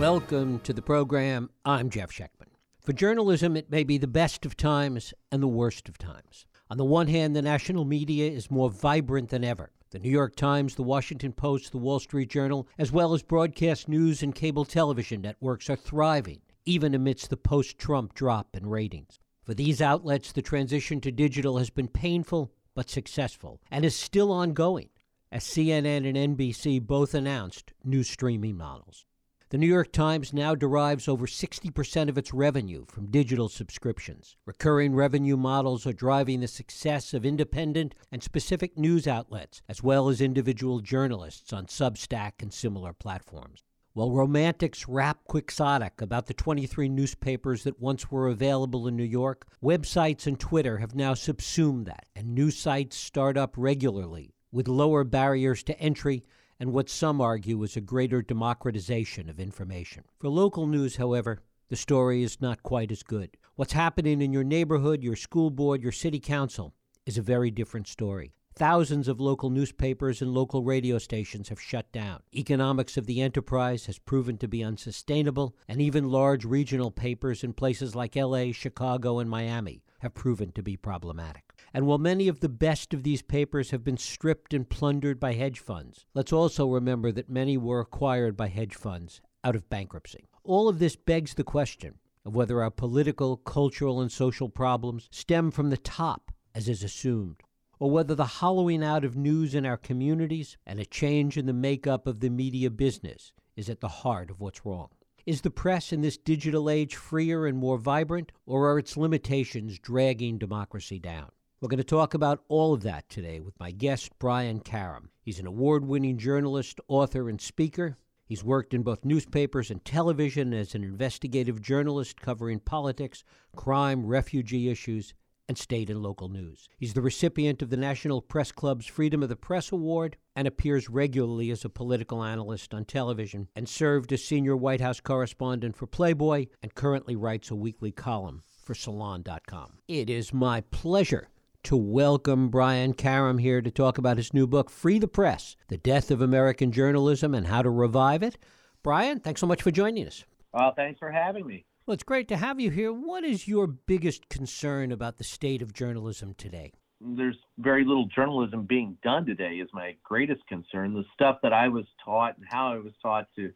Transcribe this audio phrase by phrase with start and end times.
[0.00, 1.50] Welcome to the program.
[1.62, 2.48] I'm Jeff Schechtman.
[2.80, 6.46] For journalism, it may be the best of times and the worst of times.
[6.70, 9.72] On the one hand, the national media is more vibrant than ever.
[9.90, 13.88] The New York Times, the Washington Post, the Wall Street Journal, as well as broadcast
[13.88, 19.20] news and cable television networks are thriving, even amidst the post Trump drop in ratings.
[19.42, 24.32] For these outlets, the transition to digital has been painful but successful and is still
[24.32, 24.88] ongoing,
[25.30, 29.04] as CNN and NBC both announced new streaming models.
[29.50, 34.36] The New York Times now derives over 60% of its revenue from digital subscriptions.
[34.46, 40.08] Recurring revenue models are driving the success of independent and specific news outlets, as well
[40.08, 43.64] as individual journalists on Substack and similar platforms.
[43.92, 49.48] While romantics rap quixotic about the 23 newspapers that once were available in New York,
[49.60, 55.02] websites and Twitter have now subsumed that, and new sites start up regularly with lower
[55.02, 56.22] barriers to entry
[56.60, 60.04] and what some argue is a greater democratization of information.
[60.18, 63.36] For local news, however, the story is not quite as good.
[63.56, 66.74] What's happening in your neighborhood, your school board, your city council
[67.06, 68.34] is a very different story.
[68.54, 72.20] Thousands of local newspapers and local radio stations have shut down.
[72.34, 77.54] Economics of the enterprise has proven to be unsustainable, and even large regional papers in
[77.54, 81.44] places like LA, Chicago, and Miami have proven to be problematic.
[81.72, 85.34] And while many of the best of these papers have been stripped and plundered by
[85.34, 90.28] hedge funds, let's also remember that many were acquired by hedge funds out of bankruptcy.
[90.42, 95.50] All of this begs the question of whether our political, cultural, and social problems stem
[95.50, 97.42] from the top, as is assumed,
[97.78, 101.52] or whether the hollowing out of news in our communities and a change in the
[101.52, 104.88] makeup of the media business is at the heart of what's wrong.
[105.26, 109.78] Is the press in this digital age freer and more vibrant, or are its limitations
[109.78, 111.30] dragging democracy down?
[111.60, 115.10] We're going to talk about all of that today with my guest, Brian Karem.
[115.20, 117.98] He's an award winning journalist, author, and speaker.
[118.24, 123.22] He's worked in both newspapers and television as an investigative journalist covering politics,
[123.54, 125.12] crime, refugee issues,
[125.50, 126.68] and state and local news.
[126.78, 130.88] He's the recipient of the National Press Club's Freedom of the Press Award and appears
[130.88, 135.88] regularly as a political analyst on television and served as senior White House correspondent for
[135.88, 139.78] Playboy and currently writes a weekly column for Salon.com.
[139.88, 141.30] It is my pleasure
[141.64, 145.78] to welcome Brian Karem here to talk about his new book, Free the Press The
[145.78, 148.38] Death of American Journalism and How to Revive It.
[148.84, 150.24] Brian, thanks so much for joining us.
[150.52, 151.64] Well, thanks for having me.
[151.90, 152.92] Well, it's great to have you here.
[152.92, 156.70] What is your biggest concern about the state of journalism today?
[157.00, 160.94] There's very little journalism being done today, is my greatest concern.
[160.94, 163.50] The stuff that I was taught and how I was taught to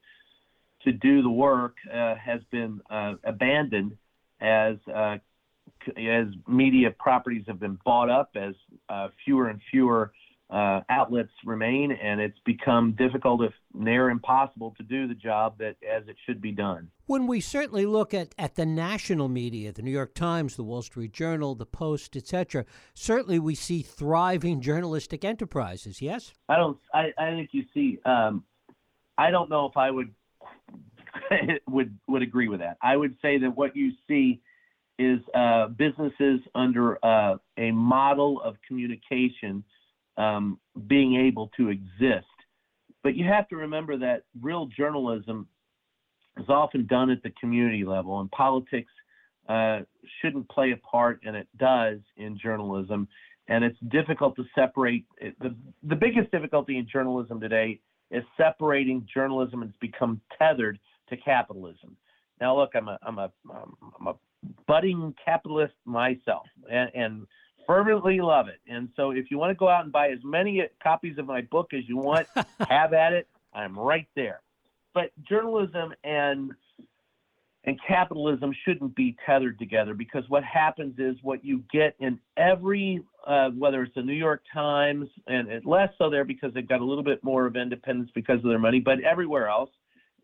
[0.83, 3.97] to do the work uh, has been uh, abandoned
[4.41, 5.19] as uh,
[5.97, 8.57] as media properties have been bought up, as
[8.89, 10.13] uh, fewer and fewer
[10.51, 15.77] uh, outlets remain, and it's become difficult, if near impossible, to do the job that
[15.83, 16.89] as it should be done.
[17.07, 20.83] When we certainly look at, at the national media, the New York Times, the Wall
[20.83, 26.03] Street Journal, the Post, etc., certainly we see thriving journalistic enterprises.
[26.03, 26.79] Yes, I don't.
[26.93, 27.99] I, I think you see.
[28.05, 28.45] Um,
[29.17, 30.15] I don't know if I would
[31.69, 32.77] would would agree with that.
[32.83, 34.41] I would say that what you see
[34.99, 39.65] is uh, businesses under uh, a model of communication
[40.17, 42.27] um, being able to exist.
[43.03, 45.47] But you have to remember that real journalism
[46.39, 48.91] is often done at the community level, and politics
[49.49, 49.81] uh,
[50.21, 53.07] shouldn't play a part, and it does in journalism.
[53.49, 55.05] And it's difficult to separate.
[55.21, 57.79] The, the biggest difficulty in journalism today
[58.11, 60.79] is separating journalism and it's become tethered
[61.11, 61.97] to capitalism.
[62.41, 63.31] Now, look, I'm a, I'm a,
[64.01, 64.15] I'm a
[64.67, 67.27] budding capitalist myself and, and
[67.67, 68.61] fervently love it.
[68.69, 71.43] And so if you want to go out and buy as many copies of my
[71.43, 72.27] book as you want,
[72.69, 73.29] have at it.
[73.55, 74.41] I'm right there.
[74.93, 76.53] But journalism and
[77.67, 83.03] and capitalism shouldn't be tethered together because what happens is what you get in every
[83.27, 86.85] uh, whether it's the New York Times and less so there because they've got a
[86.85, 89.71] little bit more of independence because of their money, but everywhere else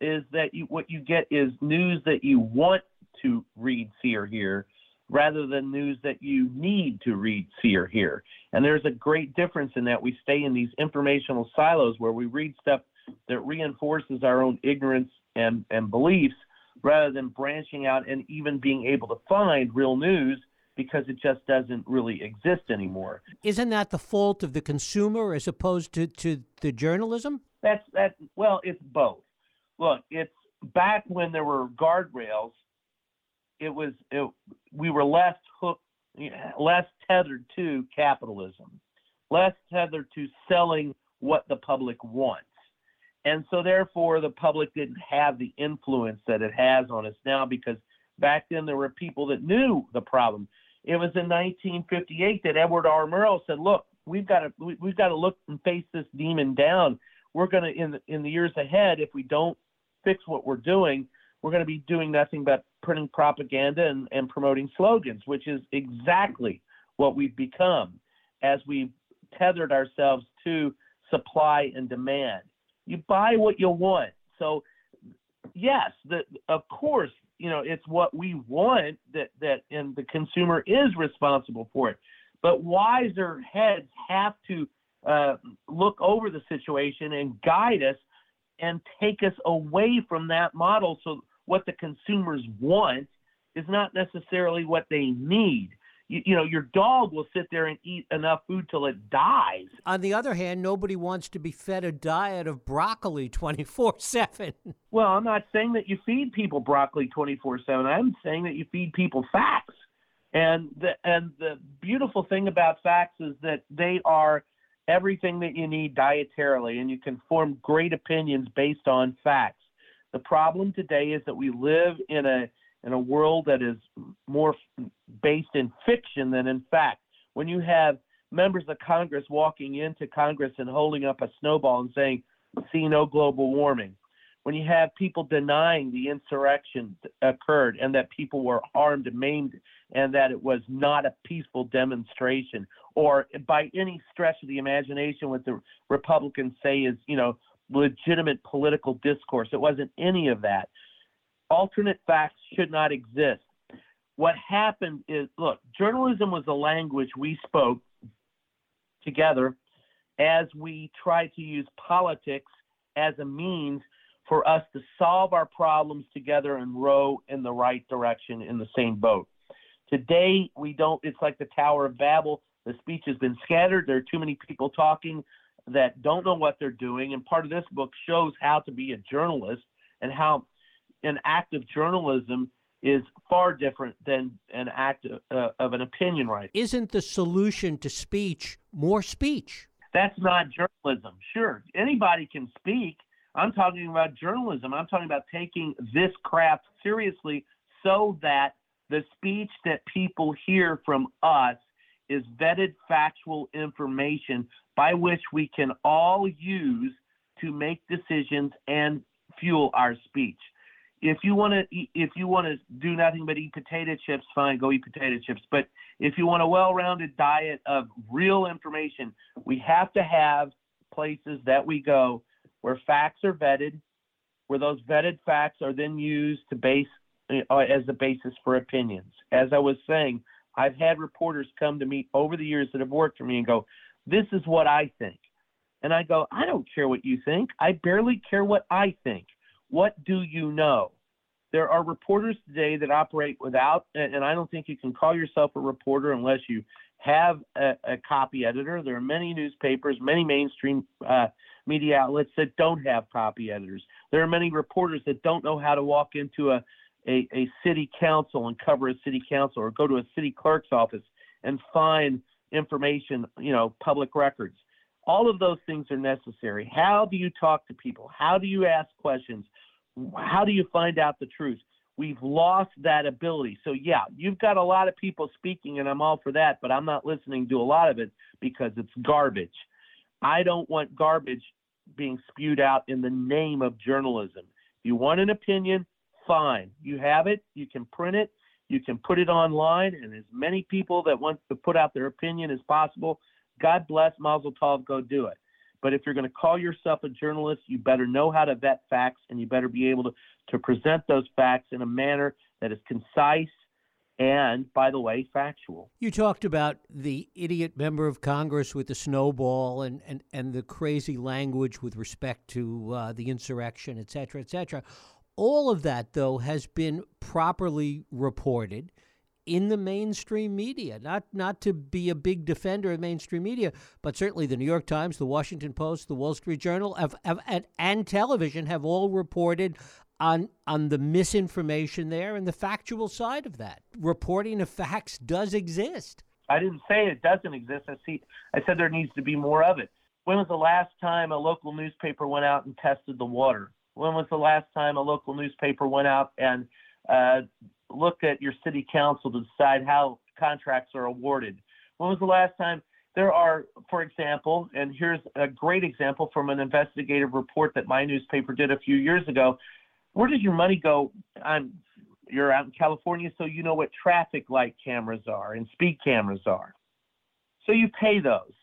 [0.00, 2.82] is that you, what you get is news that you want
[3.22, 4.66] to read, see, or hear,
[5.10, 8.22] rather than news that you need to read, see, or hear.
[8.52, 12.26] And there's a great difference in that we stay in these informational silos where we
[12.26, 12.80] read stuff
[13.28, 16.34] that reinforces our own ignorance and, and beliefs
[16.82, 20.40] rather than branching out and even being able to find real news
[20.76, 23.22] because it just doesn't really exist anymore.
[23.42, 27.40] Isn't that the fault of the consumer as opposed to, to the journalism?
[27.62, 29.18] That's that well, it's both.
[29.78, 30.32] Look, it's
[30.74, 32.52] back when there were guardrails
[33.60, 34.28] it was it,
[34.72, 35.82] we were less hooked,
[36.58, 38.80] less tethered to capitalism,
[39.30, 42.44] less tethered to selling what the public wants.
[43.26, 47.44] And so, therefore, the public didn't have the influence that it has on us now
[47.44, 47.76] because
[48.18, 50.48] back then there were people that knew the problem.
[50.84, 53.06] It was in 1958 that Edward R.
[53.06, 56.98] Murrow said, "Look, we've got to we've got to look and face this demon down.
[57.34, 59.58] We're going to in in the years ahead, if we don't
[60.02, 61.06] fix what we're doing,
[61.42, 65.60] we're going to be doing nothing but printing propaganda and, and promoting slogans, which is
[65.72, 66.60] exactly
[66.96, 67.94] what we've become
[68.42, 68.90] as we've
[69.38, 70.74] tethered ourselves to
[71.10, 72.42] supply and demand.
[72.86, 74.10] You buy what you want.
[74.38, 74.62] So,
[75.54, 80.62] yes, the, of course, you know, it's what we want that, that, and the consumer
[80.66, 81.98] is responsible for it.
[82.42, 84.68] But wiser heads have to
[85.06, 85.36] uh,
[85.68, 87.96] look over the situation and guide us
[88.60, 93.08] and take us away from that model so what the consumers want
[93.56, 95.70] is not necessarily what they need.
[96.06, 99.66] You, you, know, your dog will sit there and eat enough food till it dies.
[99.84, 104.52] On the other hand, nobody wants to be fed a diet of broccoli 24 7.
[104.92, 107.84] Well, I'm not saying that you feed people broccoli 24 7.
[107.84, 109.74] I'm saying that you feed people facts.
[110.32, 114.44] And the, and the beautiful thing about facts is that they are
[114.86, 119.59] everything that you need dietarily, and you can form great opinions based on facts.
[120.12, 122.50] The problem today is that we live in a
[122.82, 123.76] in a world that is
[124.26, 124.54] more
[125.22, 127.00] based in fiction than in fact.
[127.34, 127.98] When you have
[128.32, 132.22] members of Congress walking into Congress and holding up a snowball and saying,
[132.72, 133.96] "See no global warming,"
[134.44, 139.60] when you have people denying the insurrection occurred and that people were harmed and maimed
[139.92, 145.28] and that it was not a peaceful demonstration, or by any stretch of the imagination,
[145.28, 147.36] what the Republicans say is, you know,
[147.70, 149.48] legitimate political discourse.
[149.52, 150.68] It wasn't any of that.
[151.48, 153.42] Alternate facts should not exist.
[154.16, 157.78] What happened is look, journalism was a language we spoke
[159.04, 159.56] together
[160.18, 162.50] as we tried to use politics
[162.96, 163.80] as a means
[164.28, 168.66] for us to solve our problems together and row in the right direction in the
[168.76, 169.26] same boat.
[169.88, 172.42] Today, we don't, it's like the Tower of Babel.
[172.64, 173.86] The speech has been scattered.
[173.86, 175.24] There are too many people talking
[175.72, 177.14] that don't know what they're doing.
[177.14, 179.62] And part of this book shows how to be a journalist
[180.00, 180.46] and how
[181.02, 182.50] an act of journalism
[182.82, 186.50] is far different than an act of, uh, of an opinion writing.
[186.54, 189.68] Isn't the solution to speech more speech?
[189.92, 191.14] That's not journalism.
[191.34, 192.96] Sure, anybody can speak.
[193.34, 194.72] I'm talking about journalism.
[194.72, 197.44] I'm talking about taking this craft seriously
[197.82, 198.54] so that
[198.88, 201.56] the speech that people hear from us
[202.08, 204.48] is vetted factual information
[204.80, 206.94] by which we can all use
[207.38, 209.02] to make decisions and
[209.38, 210.38] fuel our speech.
[211.02, 214.56] If you want to, if you want to do nothing but eat potato chips, fine,
[214.56, 215.42] go eat potato chips.
[215.50, 215.66] But
[215.98, 219.12] if you want a well-rounded diet of real information,
[219.44, 220.48] we have to have
[220.94, 222.22] places that we go
[222.62, 223.78] where facts are vetted,
[224.46, 226.86] where those vetted facts are then used to base
[227.28, 229.12] uh, as the basis for opinions.
[229.30, 230.22] As I was saying,
[230.56, 233.46] I've had reporters come to me over the years that have worked for me and
[233.46, 233.66] go,
[234.10, 235.18] This is what I think.
[235.82, 237.50] And I go, I don't care what you think.
[237.58, 239.26] I barely care what I think.
[239.68, 240.92] What do you know?
[241.52, 245.52] There are reporters today that operate without, and I don't think you can call yourself
[245.56, 246.62] a reporter unless you
[246.98, 248.82] have a, a copy editor.
[248.84, 251.28] There are many newspapers, many mainstream uh,
[251.66, 253.82] media outlets that don't have copy editors.
[254.12, 256.64] There are many reporters that don't know how to walk into a
[257.08, 260.68] a, a city council and cover a city council or go to a city clerk's
[260.70, 261.02] office
[261.42, 262.20] and find
[262.52, 264.56] information, you know, public records.
[265.06, 266.70] All of those things are necessary.
[266.74, 268.10] How do you talk to people?
[268.16, 269.44] How do you ask questions?
[270.16, 271.58] How do you find out the truth?
[271.96, 273.58] We've lost that ability.
[273.64, 276.70] So, yeah, you've got a lot of people speaking, and I'm all for that, but
[276.70, 279.50] I'm not listening to a lot of it because it's garbage.
[280.22, 281.42] I don't want garbage
[281.96, 284.44] being spewed out in the name of journalism.
[284.44, 285.84] If you want an opinion,
[286.26, 286.70] fine.
[286.82, 288.30] You have it, you can print it,
[288.70, 292.06] you can put it online, and as many people that want to put out their
[292.06, 293.20] opinion as possible,
[293.60, 295.36] God bless Mazel Tov, go do it.
[295.82, 298.82] But if you're going to call yourself a journalist, you better know how to vet
[298.88, 300.12] facts and you better be able to,
[300.50, 303.48] to present those facts in a manner that is concise
[304.18, 305.90] and, by the way, factual.
[305.98, 310.62] You talked about the idiot member of Congress with the snowball and, and, and the
[310.62, 314.82] crazy language with respect to uh, the insurrection, et cetera, et cetera.
[315.36, 318.92] All of that, though, has been properly reported
[319.46, 320.98] in the mainstream media.
[320.98, 323.72] Not not to be a big defender of mainstream media,
[324.02, 327.40] but certainly the New York Times, the Washington Post, the Wall Street Journal, have, have,
[327.46, 329.76] and, and television have all reported
[330.20, 333.82] on on the misinformation there and the factual side of that.
[333.98, 336.22] Reporting of facts does exist.
[336.48, 337.86] I didn't say it doesn't exist.
[337.88, 338.22] I see.
[338.54, 339.90] I said there needs to be more of it.
[340.24, 343.72] When was the last time a local newspaper went out and tested the water?
[344.00, 346.66] When was the last time a local newspaper went out and
[347.06, 347.42] uh,
[347.90, 351.58] looked at your city council to decide how contracts are awarded?
[351.98, 352.80] When was the last time?
[353.14, 358.06] There are, for example, and here's a great example from an investigative report that my
[358.06, 359.58] newspaper did a few years ago.
[360.14, 361.12] Where does your money go?
[361.44, 361.74] I'm,
[362.26, 366.40] you're out in California, so you know what traffic light cameras are and speed cameras
[366.46, 366.72] are.
[367.66, 368.54] So you pay those.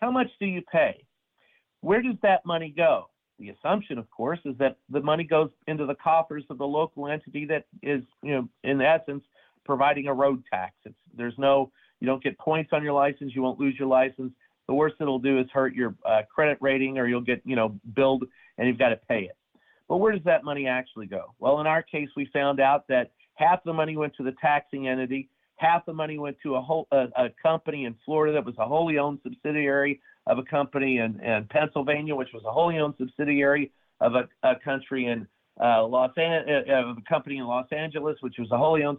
[0.00, 1.04] How much do you pay?
[1.82, 3.08] Where does that money go?
[3.42, 7.08] The assumption, of course, is that the money goes into the coffers of the local
[7.08, 9.24] entity that is, you know, in essence,
[9.64, 10.74] providing a road tax.
[10.84, 13.32] It's, there's no, you don't get points on your license.
[13.34, 14.32] You won't lose your license.
[14.68, 17.74] The worst it'll do is hurt your uh, credit rating, or you'll get, you know,
[17.96, 18.22] billed
[18.58, 19.36] and you've got to pay it.
[19.88, 21.34] But where does that money actually go?
[21.40, 24.86] Well, in our case, we found out that half the money went to the taxing
[24.86, 28.54] entity, half the money went to a whole a, a company in Florida that was
[28.58, 32.94] a wholly owned subsidiary of a company in, in Pennsylvania, which was a wholly owned
[32.98, 35.26] subsidiary of a, a country in
[35.60, 38.98] uh, Los uh, a company in Los Angeles, which was a wholly owned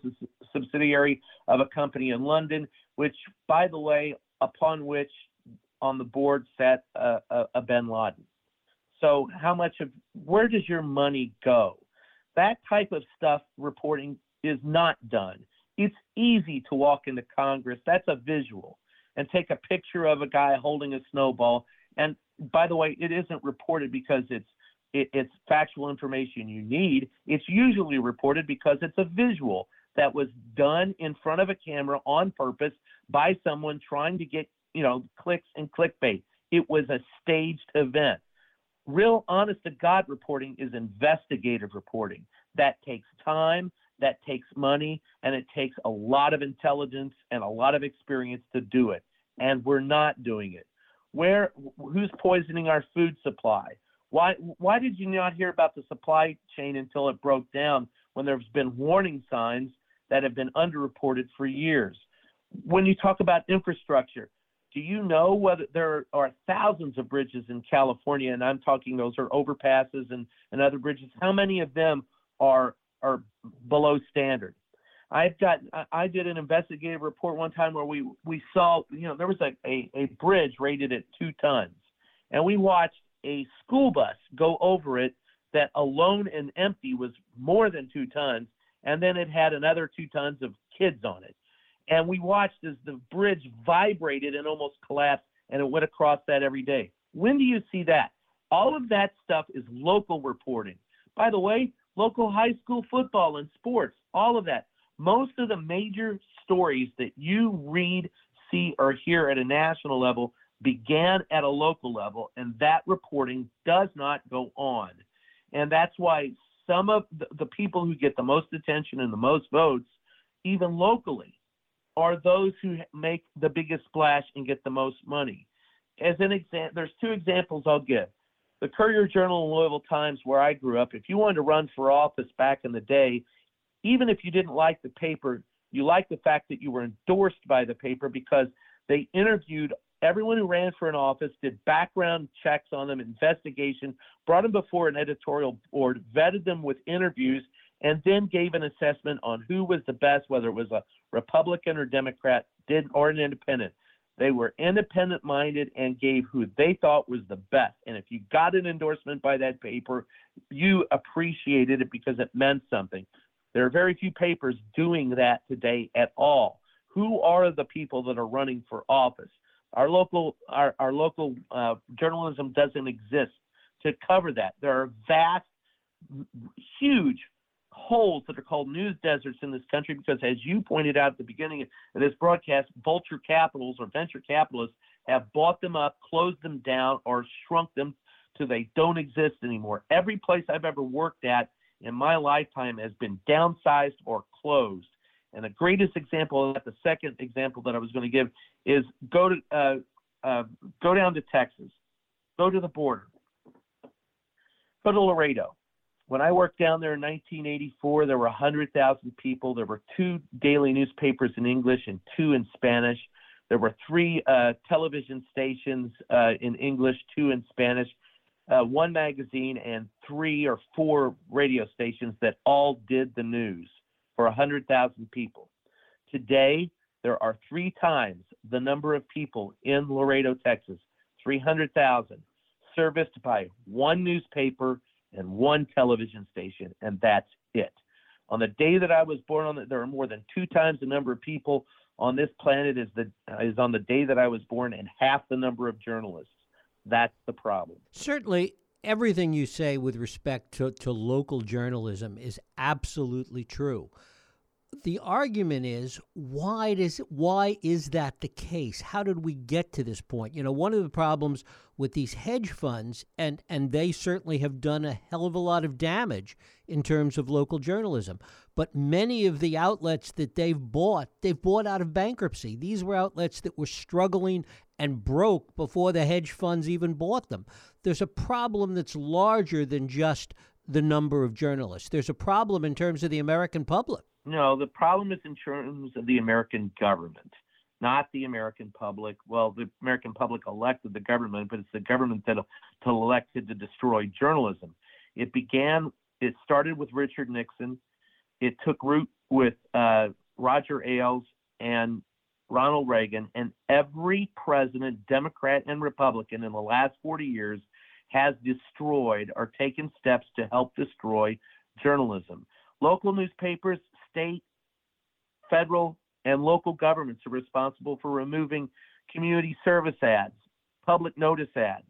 [0.52, 3.16] subsidiary of a company in London, which,
[3.48, 5.12] by the way, upon which
[5.82, 8.24] on the board sat uh, a, a Bin Laden.
[9.02, 9.90] So, how much of
[10.26, 11.78] where does your money go?
[12.36, 15.40] That type of stuff reporting is not done.
[15.78, 17.80] It's easy to walk into Congress.
[17.86, 18.78] That's a visual.
[19.16, 21.66] And take a picture of a guy holding a snowball.
[21.98, 22.16] And
[22.52, 24.48] by the way, it isn't reported because it's
[24.94, 27.10] it, it's factual information you need.
[27.28, 32.00] It's usually reported because it's a visual that was done in front of a camera
[32.06, 32.74] on purpose
[33.10, 36.24] by someone trying to get you know clicks and clickbait.
[36.52, 38.20] It was a staged event.
[38.86, 42.26] Real honest to God reporting is investigative reporting.
[42.56, 47.48] That takes time that takes money and it takes a lot of intelligence and a
[47.48, 49.04] lot of experience to do it.
[49.40, 50.68] And we're not doing it.
[51.12, 53.68] Where who's poisoning our food supply?
[54.10, 58.26] Why why did you not hear about the supply chain until it broke down when
[58.26, 59.72] there's been warning signs
[60.10, 61.98] that have been underreported for years?
[62.66, 64.30] When you talk about infrastructure,
[64.74, 69.18] do you know whether there are thousands of bridges in California, and I'm talking those
[69.18, 72.06] are overpasses and, and other bridges, how many of them
[72.40, 73.22] are are
[73.74, 74.54] below standard.
[75.10, 75.58] I've got
[75.92, 79.42] I did an investigative report one time where we we saw you know there was
[79.42, 81.74] a, a, a bridge rated at two tons,
[82.30, 85.16] and we watched a school bus go over it
[85.54, 88.48] that alone and empty was more than two tons,
[88.84, 91.36] and then it had another two tons of kids on it,
[91.90, 96.44] and we watched as the bridge vibrated and almost collapsed, and it went across that
[96.44, 96.92] every day.
[97.16, 98.12] When do you see that?
[98.52, 100.76] All of that stuff is local reporting.
[101.16, 104.68] By the way, local high school football and sports, all of that.
[104.98, 108.10] Most of the major stories that you read,
[108.52, 113.50] see, or hear at a national level began at a local level, and that reporting
[113.66, 114.92] does not go on.
[115.52, 116.32] And that's why
[116.68, 117.04] some of
[117.38, 119.90] the, people who get the most attention and the most votes,
[120.46, 121.34] even locally,
[121.98, 125.46] are those who make the biggest splash and get the most money.
[126.02, 128.08] As an example, there's two examples I'll give
[128.64, 131.70] the Courier Journal and Louisville Times, where I grew up, if you wanted to run
[131.76, 133.22] for office back in the day,
[133.84, 135.44] even if you didn't like the paper,
[135.74, 138.48] you liked the fact that you were endorsed by the paper because
[138.88, 143.94] they interviewed everyone who ran for an office, did background checks on them, investigation,
[144.26, 147.44] brought them before an editorial board, vetted them with interviews,
[147.82, 151.76] and then gave an assessment on who was the best, whether it was a Republican
[151.76, 153.74] or Democrat, did or an independent.
[154.18, 157.76] They were independent minded and gave who they thought was the best.
[157.88, 160.06] And if you got an endorsement by that paper,
[160.52, 163.06] you appreciated it because it meant something.
[163.54, 166.60] There are very few papers doing that today at all.
[166.90, 169.30] Who are the people that are running for office?
[169.74, 173.34] Our local, our, our local uh, journalism doesn't exist
[173.84, 174.54] to cover that.
[174.62, 175.46] There are vast,
[176.80, 177.20] huge
[177.74, 181.18] holes that are called news deserts in this country because, as you pointed out at
[181.18, 184.76] the beginning of this broadcast, vulture capitals or venture capitalists
[185.08, 187.94] have bought them up, closed them down, or shrunk them
[188.38, 189.84] till they don't exist anymore.
[189.92, 191.50] Every place I've ever worked at
[191.82, 194.88] in my lifetime has been downsized or closed.
[195.34, 198.30] And the greatest example of that, the second example that I was going to give,
[198.66, 199.76] is go to uh,
[200.24, 200.44] uh,
[200.82, 201.72] go down to Texas,
[202.38, 203.08] go to the border,
[204.86, 205.56] go to Laredo
[206.14, 209.56] when I worked down there in 1984, there were 100,000 people.
[209.56, 213.00] There were two daily newspapers in English and two in Spanish.
[213.50, 217.88] There were three uh, television stations uh, in English, two in Spanish,
[218.48, 223.68] uh, one magazine, and three or four radio stations that all did the news
[224.16, 225.50] for 100,000 people.
[226.12, 226.70] Today,
[227.02, 230.78] there are three times the number of people in Laredo, Texas,
[231.24, 232.22] 300,000,
[232.76, 234.80] serviced by one newspaper
[235.16, 237.74] and one television station, and that's it.
[238.30, 240.80] On the day that I was born, on the, there are more than two times
[240.80, 241.66] the number of people
[242.00, 245.22] on this planet is the is on the day that I was born, and half
[245.30, 246.34] the number of journalists.
[246.86, 247.80] That's the problem.
[247.92, 253.90] Certainly, everything you say with respect to, to local journalism is absolutely true.
[254.84, 258.82] The argument is why does why is that the case?
[258.82, 260.34] How did we get to this point?
[260.34, 261.44] You know, one of the problems
[261.78, 265.66] with these hedge funds and and they certainly have done a hell of a lot
[265.66, 266.38] of damage
[266.68, 268.20] in terms of local journalism.
[268.56, 272.56] But many of the outlets that they've bought, they've bought out of bankruptcy.
[272.56, 274.46] These were outlets that were struggling
[274.80, 277.46] and broke before the hedge funds even bought them.
[277.84, 280.34] There's a problem that's larger than just
[280.68, 281.90] the number of journalists.
[281.90, 284.04] There's a problem in terms of the American public.
[284.26, 287.32] No, the problem is in terms of the American government,
[287.82, 289.18] not the American public.
[289.28, 292.38] Well, the American public elected the government, but it's the government that,
[292.86, 294.76] elected to destroy journalism.
[295.16, 297.78] It began, it started with Richard Nixon.
[298.40, 301.24] It took root with uh, Roger Ailes
[301.60, 302.02] and
[302.50, 307.60] Ronald Reagan, and every president, Democrat and Republican, in the last 40 years
[308.10, 311.38] has destroyed or taken steps to help destroy
[311.82, 312.46] journalism.
[312.80, 313.80] Local newspapers,
[314.14, 314.44] state,
[315.50, 318.70] federal, and local governments are responsible for removing
[319.12, 320.36] community service ads,
[320.86, 321.84] public notice ads,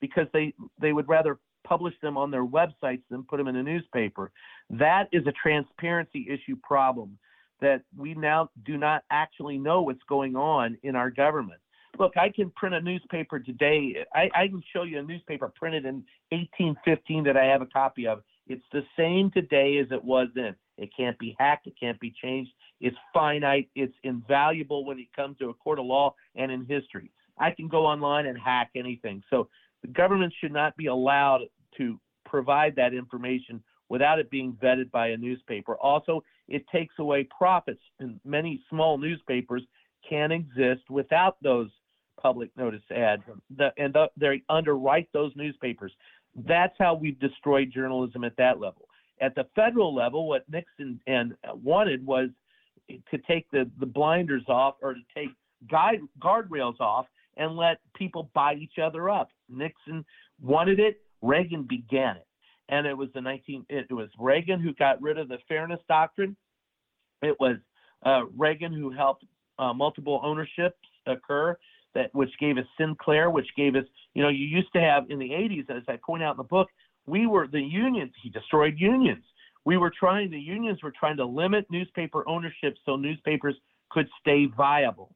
[0.00, 3.62] because they, they would rather publish them on their websites than put them in a
[3.62, 4.30] newspaper.
[4.70, 7.18] That is a transparency issue problem
[7.60, 11.60] that we now do not actually know what's going on in our government.
[11.98, 14.04] Look, I can print a newspaper today.
[14.14, 18.06] I, I can show you a newspaper printed in 1815 that I have a copy
[18.06, 18.22] of.
[18.46, 20.54] It's the same today as it was then.
[20.78, 21.66] It can't be hacked.
[21.66, 22.52] It can't be changed.
[22.80, 23.68] It's finite.
[23.74, 27.10] It's invaluable when it comes to a court of law and in history.
[27.38, 29.22] I can go online and hack anything.
[29.28, 29.48] So
[29.82, 31.42] the government should not be allowed
[31.76, 35.76] to provide that information without it being vetted by a newspaper.
[35.76, 39.62] Also, it takes away profits, and many small newspapers
[40.08, 41.70] can exist without those
[42.20, 43.22] public notice ads,
[43.56, 45.92] the, and the, they underwrite those newspapers.
[46.34, 48.87] That's how we've destroyed journalism at that level.
[49.20, 52.30] At the federal level, what Nixon and wanted was
[52.88, 55.30] to take the, the blinders off or to take
[55.70, 59.30] guide guardrails off and let people buy each other up.
[59.48, 60.04] Nixon
[60.40, 61.00] wanted it.
[61.20, 62.28] Reagan began it
[62.68, 66.36] and it was the 19 it was Reagan who got rid of the fairness doctrine.
[67.22, 67.56] It was
[68.04, 69.24] uh, Reagan who helped
[69.58, 71.56] uh, multiple ownerships occur
[71.94, 75.18] that which gave us Sinclair, which gave us you know you used to have in
[75.18, 76.68] the 80s as I point out in the book
[77.08, 79.24] we were the unions he destroyed unions.
[79.64, 83.54] We were trying the unions were trying to limit newspaper ownership so newspapers
[83.90, 85.14] could stay viable.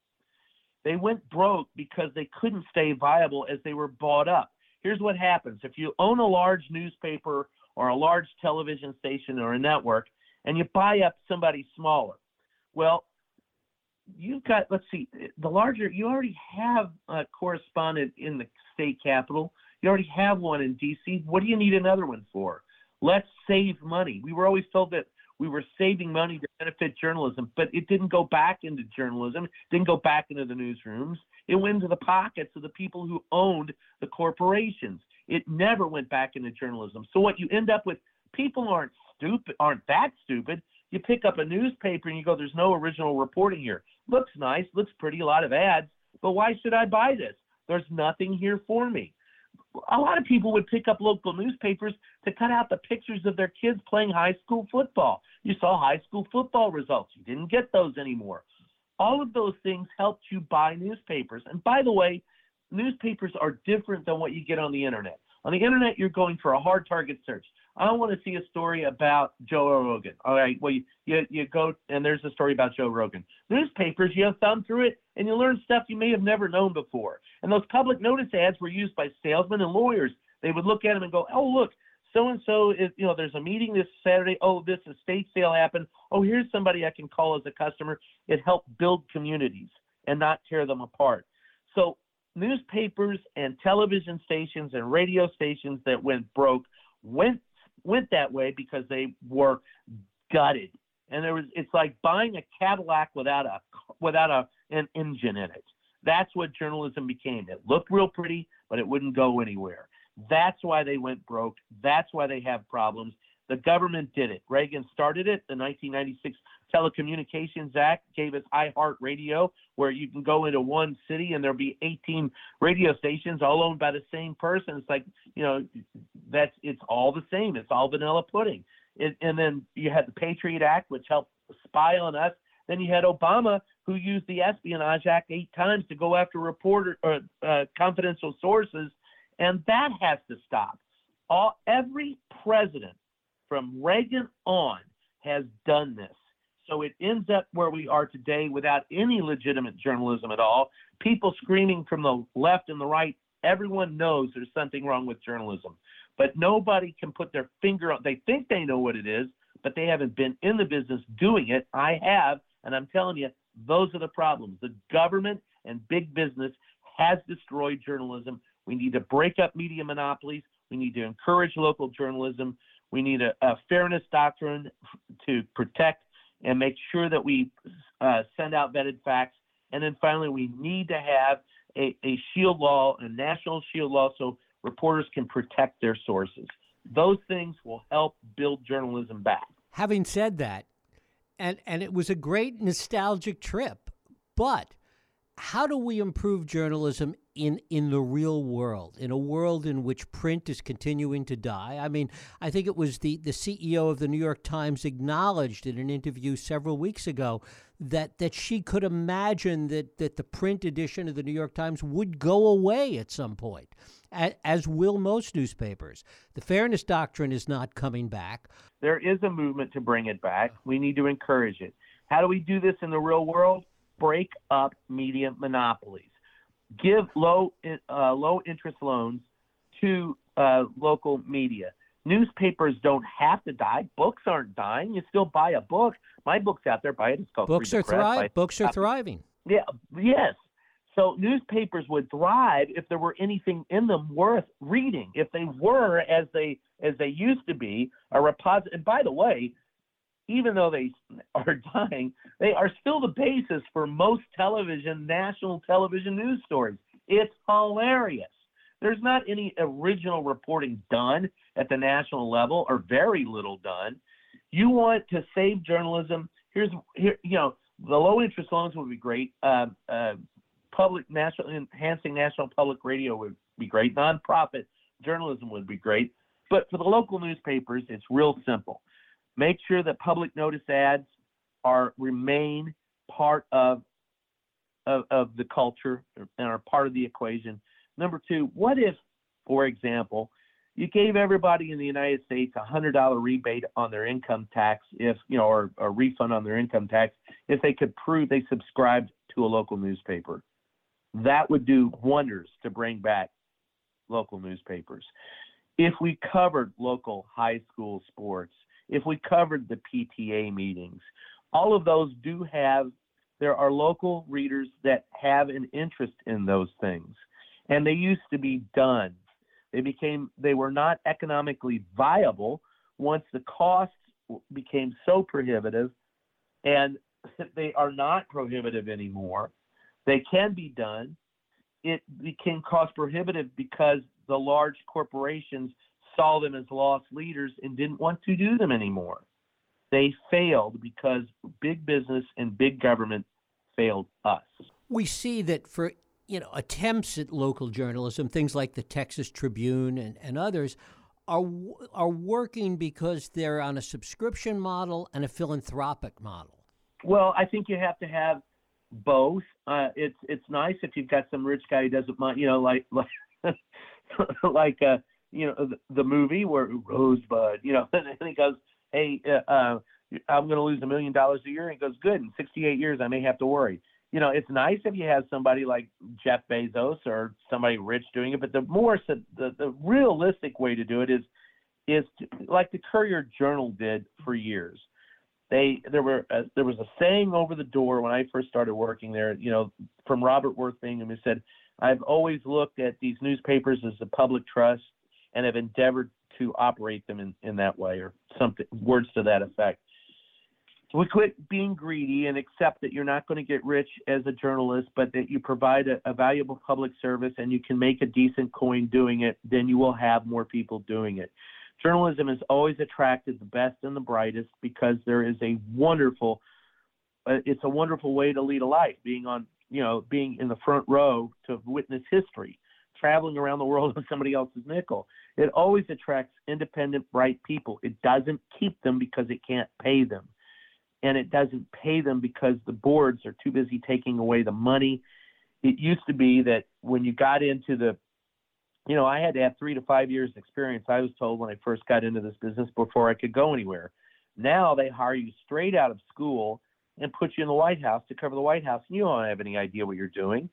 [0.84, 4.50] They went broke because they couldn't stay viable as they were bought up
[4.82, 9.54] here's what happens if you own a large newspaper or a large television station or
[9.54, 10.06] a network
[10.44, 12.14] and you buy up somebody smaller
[12.74, 13.04] well
[14.18, 19.52] you've got let's see the larger you already have a correspondent in the state capital
[19.82, 22.62] you already have one in dc what do you need another one for
[23.00, 25.06] let's save money we were always told that
[25.42, 29.88] we were saving money to benefit journalism, but it didn't go back into journalism, didn't
[29.88, 31.16] go back into the newsrooms.
[31.48, 35.00] It went into the pockets of the people who owned the corporations.
[35.26, 37.04] It never went back into journalism.
[37.12, 37.98] So what you end up with,
[38.32, 40.62] people aren't stupid, aren't that stupid.
[40.92, 43.82] You pick up a newspaper and you go, there's no original reporting here.
[44.08, 45.88] Looks nice, looks pretty, a lot of ads,
[46.20, 47.34] but why should I buy this?
[47.66, 49.12] There's nothing here for me
[49.90, 53.36] a lot of people would pick up local newspapers to cut out the pictures of
[53.36, 55.22] their kids playing high school football.
[55.42, 57.12] You saw high school football results.
[57.14, 58.44] You didn't get those anymore.
[58.98, 61.42] All of those things helped you buy newspapers.
[61.46, 62.22] And by the way,
[62.70, 65.18] newspapers are different than what you get on the internet.
[65.44, 67.44] On the internet, you're going for a hard target search.
[67.76, 70.12] I want to see a story about Joe Rogan.
[70.24, 73.24] All right, well, you, you, you go and there's a story about Joe Rogan.
[73.48, 76.72] Newspapers, you have thumb through it and you learn stuff you may have never known
[76.72, 77.20] before.
[77.42, 80.12] And those public notice ads were used by salesmen and lawyers.
[80.42, 81.70] They would look at them and go, oh, look,
[82.12, 84.36] so and so is, you know, there's a meeting this Saturday.
[84.42, 85.86] Oh, this estate sale happened.
[86.10, 87.98] Oh, here's somebody I can call as a customer.
[88.28, 89.68] It helped build communities
[90.06, 91.26] and not tear them apart.
[91.74, 91.96] So
[92.34, 96.64] newspapers and television stations and radio stations that went broke
[97.02, 97.40] went
[97.84, 99.60] went that way because they were
[100.32, 100.70] gutted.
[101.10, 103.60] And there was it's like buying a Cadillac without a
[104.00, 105.64] without a an engine in it.
[106.04, 107.46] That's what journalism became.
[107.48, 109.88] It looked real pretty, but it wouldn't go anywhere.
[110.28, 111.56] That's why they went broke.
[111.82, 113.14] That's why they have problems.
[113.48, 114.42] The government did it.
[114.48, 115.42] Reagan started it.
[115.48, 116.36] The 1996
[116.74, 121.76] Telecommunications Act gave us iHeartRadio, where you can go into one city and there'll be
[121.82, 124.76] 18 radio stations all owned by the same person.
[124.78, 125.64] It's like, you know,
[126.32, 127.56] that's it's all the same.
[127.56, 128.64] It's all vanilla pudding.
[128.96, 131.30] It, and then you had the Patriot Act, which helped
[131.64, 132.32] spy on us.
[132.68, 136.98] Then you had Obama, who used the Espionage Act eight times to go after reporter
[137.02, 138.90] or uh, confidential sources,
[139.38, 140.78] and that has to stop.
[141.28, 142.94] All every president
[143.48, 144.78] from Reagan on
[145.20, 146.12] has done this.
[146.68, 150.70] So it ends up where we are today without any legitimate journalism at all.
[151.00, 153.16] People screaming from the left and the right.
[153.44, 155.76] Everyone knows there's something wrong with journalism,
[156.22, 157.98] but nobody can put their finger on.
[158.04, 159.26] They think they know what it is,
[159.64, 161.66] but they haven't been in the business doing it.
[161.74, 163.28] I have, and I'm telling you,
[163.66, 164.56] those are the problems.
[164.62, 166.52] The government and big business
[166.96, 168.40] has destroyed journalism.
[168.66, 170.44] We need to break up media monopolies.
[170.70, 172.56] We need to encourage local journalism.
[172.92, 174.70] We need a, a fairness doctrine
[175.26, 176.04] to protect
[176.44, 177.50] and make sure that we
[178.00, 179.36] uh, send out vetted facts.
[179.72, 181.38] And then finally, we need to have
[181.76, 186.46] a, a shield law, a national shield law, so reporters can protect their sources.
[186.94, 189.46] Those things will help build journalism back.
[189.70, 190.66] Having said that,
[191.38, 193.90] and and it was a great nostalgic trip,
[194.36, 194.74] but
[195.38, 200.10] how do we improve journalism in in the real world in a world in which
[200.12, 202.10] print is continuing to die i mean
[202.42, 205.88] i think it was the the ceo of the new york times acknowledged in an
[205.88, 207.40] interview several weeks ago
[207.90, 211.82] that that she could imagine that that the print edition of the new york times
[211.82, 213.74] would go away at some point
[214.12, 216.04] as, as will most newspapers.
[216.34, 218.48] The fairness doctrine is not coming back.
[218.80, 220.54] There is a movement to bring it back.
[220.64, 221.74] We need to encourage it.
[222.06, 223.64] How do we do this in the real world?
[223.98, 226.10] Break up media monopolies.
[226.82, 227.52] Give low
[227.88, 229.20] uh, low interest loans
[229.80, 231.72] to uh, local media.
[232.04, 233.86] Newspapers don't have to die.
[233.96, 234.94] Books aren't dying.
[234.94, 235.94] You still buy a book.
[236.26, 236.92] My book's out there.
[236.92, 237.20] Buy it.
[237.20, 238.30] It's called Books are thriving.
[238.34, 239.22] Books are uh, thriving.
[239.48, 239.60] Yeah.
[239.96, 240.34] Yes.
[240.94, 245.10] So newspapers would thrive if there were anything in them worth reading.
[245.14, 248.74] If they were as they as they used to be a repository.
[248.74, 249.52] And by the way,
[250.28, 250.90] even though they
[251.34, 256.78] are dying, they are still the basis for most television, national television news stories.
[257.08, 258.26] It's hilarious.
[258.80, 263.96] There's not any original reporting done at the national level, or very little done.
[264.50, 266.28] You want to save journalism?
[266.54, 267.54] Here's here, you know,
[267.86, 269.32] the low interest loans would be great.
[269.42, 270.14] Uh, uh,
[270.74, 273.94] public national enhancing national public radio would be great.
[273.94, 274.66] Nonprofit
[275.04, 276.12] journalism would be great.
[276.50, 278.82] But for the local newspapers, it's real simple
[279.36, 281.06] Make sure that public notice ads
[281.64, 282.74] are remain
[283.10, 283.82] part of,
[284.86, 287.60] of, of the culture and are part of the equation.
[287.96, 288.94] Number two, what if,
[289.46, 290.30] for example,
[290.74, 294.86] you gave everybody in the United States a hundred dollar rebate on their income tax
[294.94, 297.14] if you know or a refund on their income tax
[297.48, 300.42] if they could prove they subscribed to a local newspaper.
[301.14, 303.30] That would do wonders to bring back
[304.08, 305.04] local newspapers.
[305.78, 308.52] If we covered local high school sports,
[308.92, 311.00] if we covered the PTA meetings.
[311.52, 312.90] All of those do have,
[313.40, 317.14] there are local readers that have an interest in those things.
[317.68, 319.14] And they used to be done.
[319.72, 322.60] They became, they were not economically viable
[322.98, 323.96] once the costs
[324.52, 325.90] became so prohibitive
[326.64, 326.98] and
[327.54, 329.50] they are not prohibitive anymore.
[330.06, 331.16] They can be done.
[331.84, 335.72] It became cost prohibitive because the large corporations
[336.16, 339.22] saw them as lost leaders and didn't want to do them anymore.
[339.90, 341.22] They failed because
[341.60, 343.26] big business and big government
[343.76, 344.42] failed us.
[344.88, 345.92] We see that for
[346.32, 350.76] you know attempts at local journalism, things like the Texas Tribune and, and others,
[351.28, 351.44] are
[351.92, 356.64] are working because they're on a subscription model and a philanthropic model.
[357.04, 358.40] Well, I think you have to have
[358.90, 359.42] both.
[359.66, 362.60] Uh, it's it's nice if you've got some rich guy who doesn't mind, you know,
[362.60, 363.54] like like
[364.42, 364.96] like uh,
[365.32, 368.54] you know, the, the movie where Rosebud, you know, and he goes,
[368.92, 369.78] hey, uh, uh
[370.28, 371.68] I'm going to lose a million dollars a year.
[371.68, 372.20] And he goes, good.
[372.20, 373.80] In 68 years, I may have to worry.
[374.12, 375.88] You know, it's nice if you have somebody like
[376.22, 380.84] Jeff Bezos or somebody rich doing it, but the more the the realistic way to
[380.84, 381.22] do it is
[381.88, 384.78] is to, like the Courier Journal did for years.
[385.50, 388.48] They there were a, uh, there was a saying over the door when I first
[388.48, 389.32] started working there.
[389.34, 389.72] You know,
[390.06, 391.42] from Robert Worth Bingham, who said,
[391.80, 394.82] "I've always looked at these newspapers as a public trust
[395.34, 399.42] and have endeavored to operate them in, in that way or something words to that
[399.42, 399.78] effect.
[400.94, 404.32] We quit being greedy and accept that you're not going to get rich as a
[404.32, 408.06] journalist, but that you provide a, a valuable public service and you can make a
[408.06, 411.30] decent coin doing it, then you will have more people doing it.
[411.82, 416.40] journalism has always attracted the best and the brightest because there is a wonderful
[417.24, 420.48] uh, it's a wonderful way to lead a life being on you know being in
[420.48, 422.58] the front row to witness history
[423.00, 425.06] traveling around the world on somebody else's nickel.
[425.38, 427.78] It always attracts independent bright people.
[427.82, 430.28] It doesn't keep them because it can't pay them
[431.02, 435.02] and it doesn't pay them because the boards are too busy taking away the money
[435.62, 437.96] it used to be that when you got into the
[438.88, 441.50] you know, I had to have three to five years experience, I was told when
[441.50, 443.92] I first got into this business before I could go anywhere.
[444.36, 446.60] Now they hire you straight out of school
[446.98, 449.24] and put you in the White House to cover the White House, and you don't
[449.24, 450.48] have any idea what you're doing.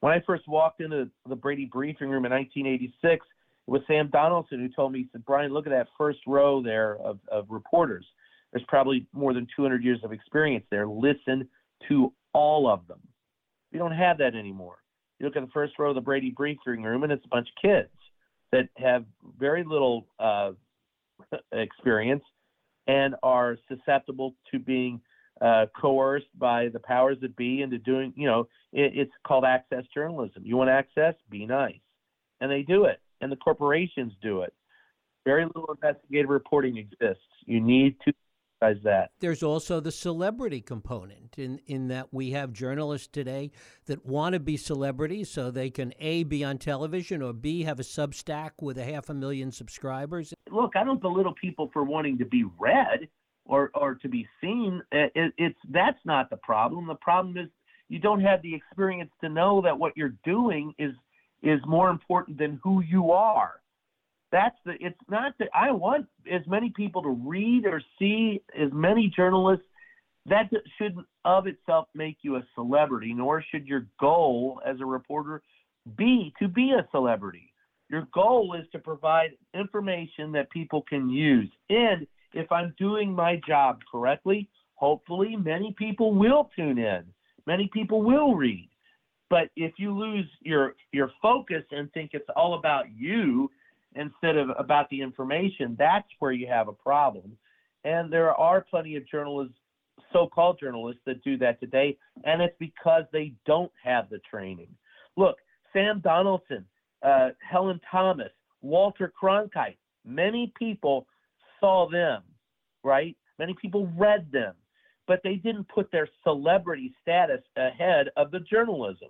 [0.00, 3.26] When I first walked into the Brady briefing room in 1986,
[3.66, 6.62] it was Sam Donaldson who told me, he said, Brian, look at that first row
[6.62, 8.06] there of, of reporters.
[8.52, 10.86] There's probably more than 200 years of experience there.
[10.86, 11.48] Listen
[11.88, 13.00] to all of them.
[13.72, 14.76] We don't have that anymore.
[15.18, 17.48] You look at the first row of the Brady briefing room, and it's a bunch
[17.48, 17.90] of kids
[18.50, 19.04] that have
[19.38, 20.52] very little uh,
[21.52, 22.24] experience
[22.86, 25.00] and are susceptible to being
[25.40, 28.40] uh, coerced by the powers that be into doing, you know,
[28.72, 30.42] it, it's called access journalism.
[30.44, 31.14] You want access?
[31.30, 31.80] Be nice.
[32.40, 34.52] And they do it, and the corporations do it.
[35.24, 37.22] Very little investigative reporting exists.
[37.46, 38.12] You need to
[38.84, 39.10] that.
[39.20, 43.50] There's also the celebrity component in, in that we have journalists today
[43.86, 47.80] that want to be celebrities so they can A, be on television or B, have
[47.80, 50.32] a Substack with a half a million subscribers.
[50.50, 53.08] Look, I don't belittle people for wanting to be read
[53.44, 54.82] or, or to be seen.
[54.92, 56.86] It, it's That's not the problem.
[56.86, 57.48] The problem is
[57.88, 60.92] you don't have the experience to know that what you're doing is
[61.42, 63.61] is more important than who you are
[64.32, 68.70] that's the it's not that i want as many people to read or see as
[68.72, 69.66] many journalists.
[70.26, 75.42] That shouldn't of itself make you a celebrity nor should your goal as a reporter
[75.96, 77.52] be to be a celebrity.
[77.90, 81.50] Your goal is to provide information that people can use.
[81.68, 87.04] And if i'm doing my job correctly hopefully many people will tune in.
[87.46, 88.68] Many people will read.
[89.30, 93.50] But if you lose your your focus and think it's all about you
[93.94, 97.36] instead of about the information, that's where you have a problem.
[97.84, 99.54] And there are plenty of journalists,
[100.12, 104.68] so-called journalists, that do that today, and it's because they don't have the training.
[105.16, 105.36] Look,
[105.72, 106.64] Sam Donaldson,
[107.02, 111.06] uh, Helen Thomas, Walter Cronkite, many people
[111.60, 112.22] saw them,
[112.84, 113.16] right?
[113.38, 114.54] Many people read them,
[115.06, 119.08] but they didn't put their celebrity status ahead of the journalism.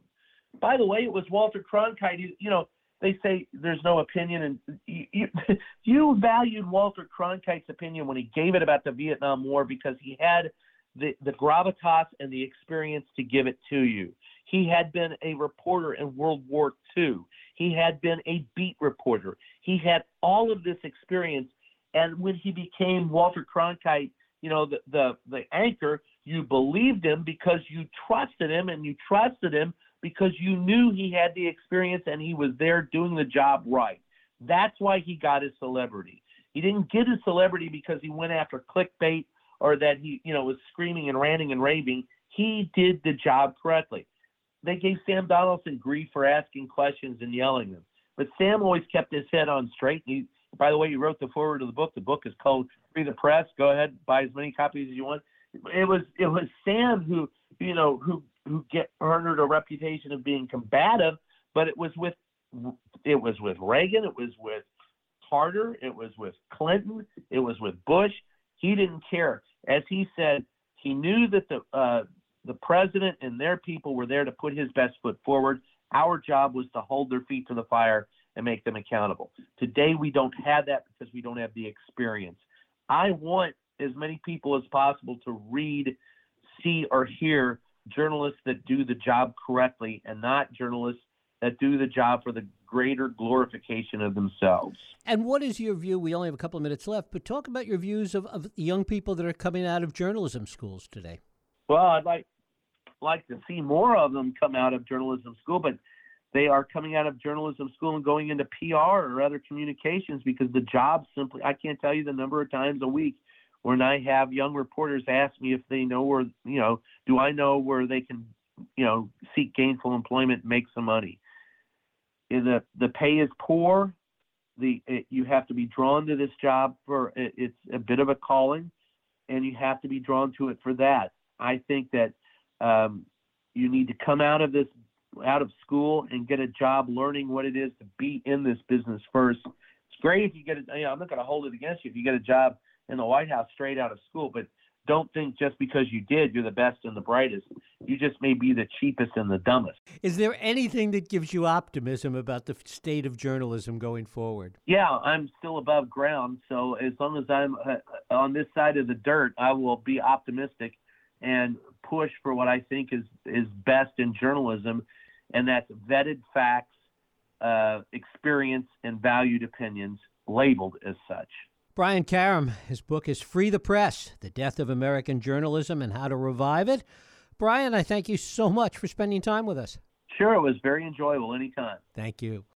[0.60, 2.34] By the way, it was Walter Cronkite.
[2.38, 2.68] You know,
[3.02, 5.28] they say there's no opinion, and you, you,
[5.84, 10.16] you valued Walter Cronkite's opinion when he gave it about the Vietnam War because he
[10.20, 10.50] had
[10.96, 14.12] the, the gravitas and the experience to give it to you.
[14.44, 17.16] He had been a reporter in World War II.
[17.56, 19.36] He had been a beat reporter.
[19.62, 21.48] He had all of this experience.
[21.94, 24.10] And when he became Walter Cronkite,
[24.42, 28.94] you know, the, the, the anchor, you believed him because you trusted him and you
[29.08, 33.24] trusted him because you knew he had the experience and he was there doing the
[33.24, 34.00] job right.
[34.40, 36.22] That's why he got his celebrity.
[36.52, 39.24] He didn't get his celebrity because he went after clickbait
[39.60, 42.04] or that he, you know, was screaming and ranting and raving.
[42.28, 44.06] He did the job correctly.
[44.64, 47.84] They gave Sam Donaldson grief for asking questions and yelling them.
[48.16, 50.02] But Sam always kept his head on straight.
[50.04, 50.26] He,
[50.58, 51.94] by the way, he wrote the foreword of the book.
[51.94, 53.46] The book is called Free the Press.
[53.56, 55.22] Go ahead, buy as many copies as you want.
[55.74, 60.24] It was it was Sam who you know who who get earned a reputation of
[60.24, 61.14] being combative,
[61.54, 62.14] but it was with
[63.04, 64.64] it was with Reagan, it was with
[65.28, 68.12] Carter, it was with Clinton, it was with Bush.
[68.56, 69.42] He didn't care.
[69.66, 70.44] As he said,
[70.76, 72.04] he knew that the uh,
[72.44, 75.60] the president and their people were there to put his best foot forward.
[75.94, 79.30] Our job was to hold their feet to the fire and make them accountable.
[79.58, 82.38] Today we don't have that because we don't have the experience.
[82.88, 85.96] I want as many people as possible to read,
[86.62, 91.02] see, or hear journalists that do the job correctly and not journalists
[91.40, 94.76] that do the job for the greater glorification of themselves.
[95.04, 95.98] And what is your view?
[95.98, 98.48] We only have a couple of minutes left, but talk about your views of, of
[98.54, 101.20] young people that are coming out of journalism schools today.
[101.68, 102.26] Well, I'd like
[103.00, 105.74] like to see more of them come out of journalism school, but
[106.32, 110.50] they are coming out of journalism school and going into PR or other communications because
[110.52, 113.16] the job simply I can't tell you the number of times a week
[113.62, 117.30] when I have young reporters ask me if they know where, you know, do I
[117.30, 118.26] know where they can,
[118.76, 121.18] you know, seek gainful employment and make some money?
[122.30, 123.92] Eh, the the pay is poor.
[124.58, 128.00] The it, you have to be drawn to this job for it, it's a bit
[128.00, 128.70] of a calling,
[129.28, 131.12] and you have to be drawn to it for that.
[131.38, 132.12] I think that
[132.60, 133.06] um,
[133.54, 134.66] you need to come out of this
[135.24, 138.56] out of school and get a job learning what it is to be in this
[138.68, 141.46] business first It's great if you get a, you know, I'm not going to hold
[141.46, 142.56] it against you if you get a job
[142.92, 144.46] in the White House straight out of school, but
[144.86, 147.46] don't think just because you did, you're the best and the brightest.
[147.84, 149.78] You just may be the cheapest and the dumbest.
[150.02, 154.58] Is there anything that gives you optimism about the state of journalism going forward?
[154.66, 157.76] Yeah, I'm still above ground, so as long as I'm uh,
[158.14, 160.74] on this side of the dirt, I will be optimistic
[161.22, 161.56] and
[161.88, 164.84] push for what I think is is best in journalism,
[165.32, 166.74] and that's vetted facts,
[167.40, 171.28] uh, experience, and valued opinions labeled as such.
[171.74, 176.08] Brian Karem, his book is Free the Press The Death of American Journalism and How
[176.08, 176.84] to Revive It.
[177.38, 179.78] Brian, I thank you so much for spending time with us.
[180.18, 181.78] Sure, it was very enjoyable anytime.
[181.94, 182.44] Thank you.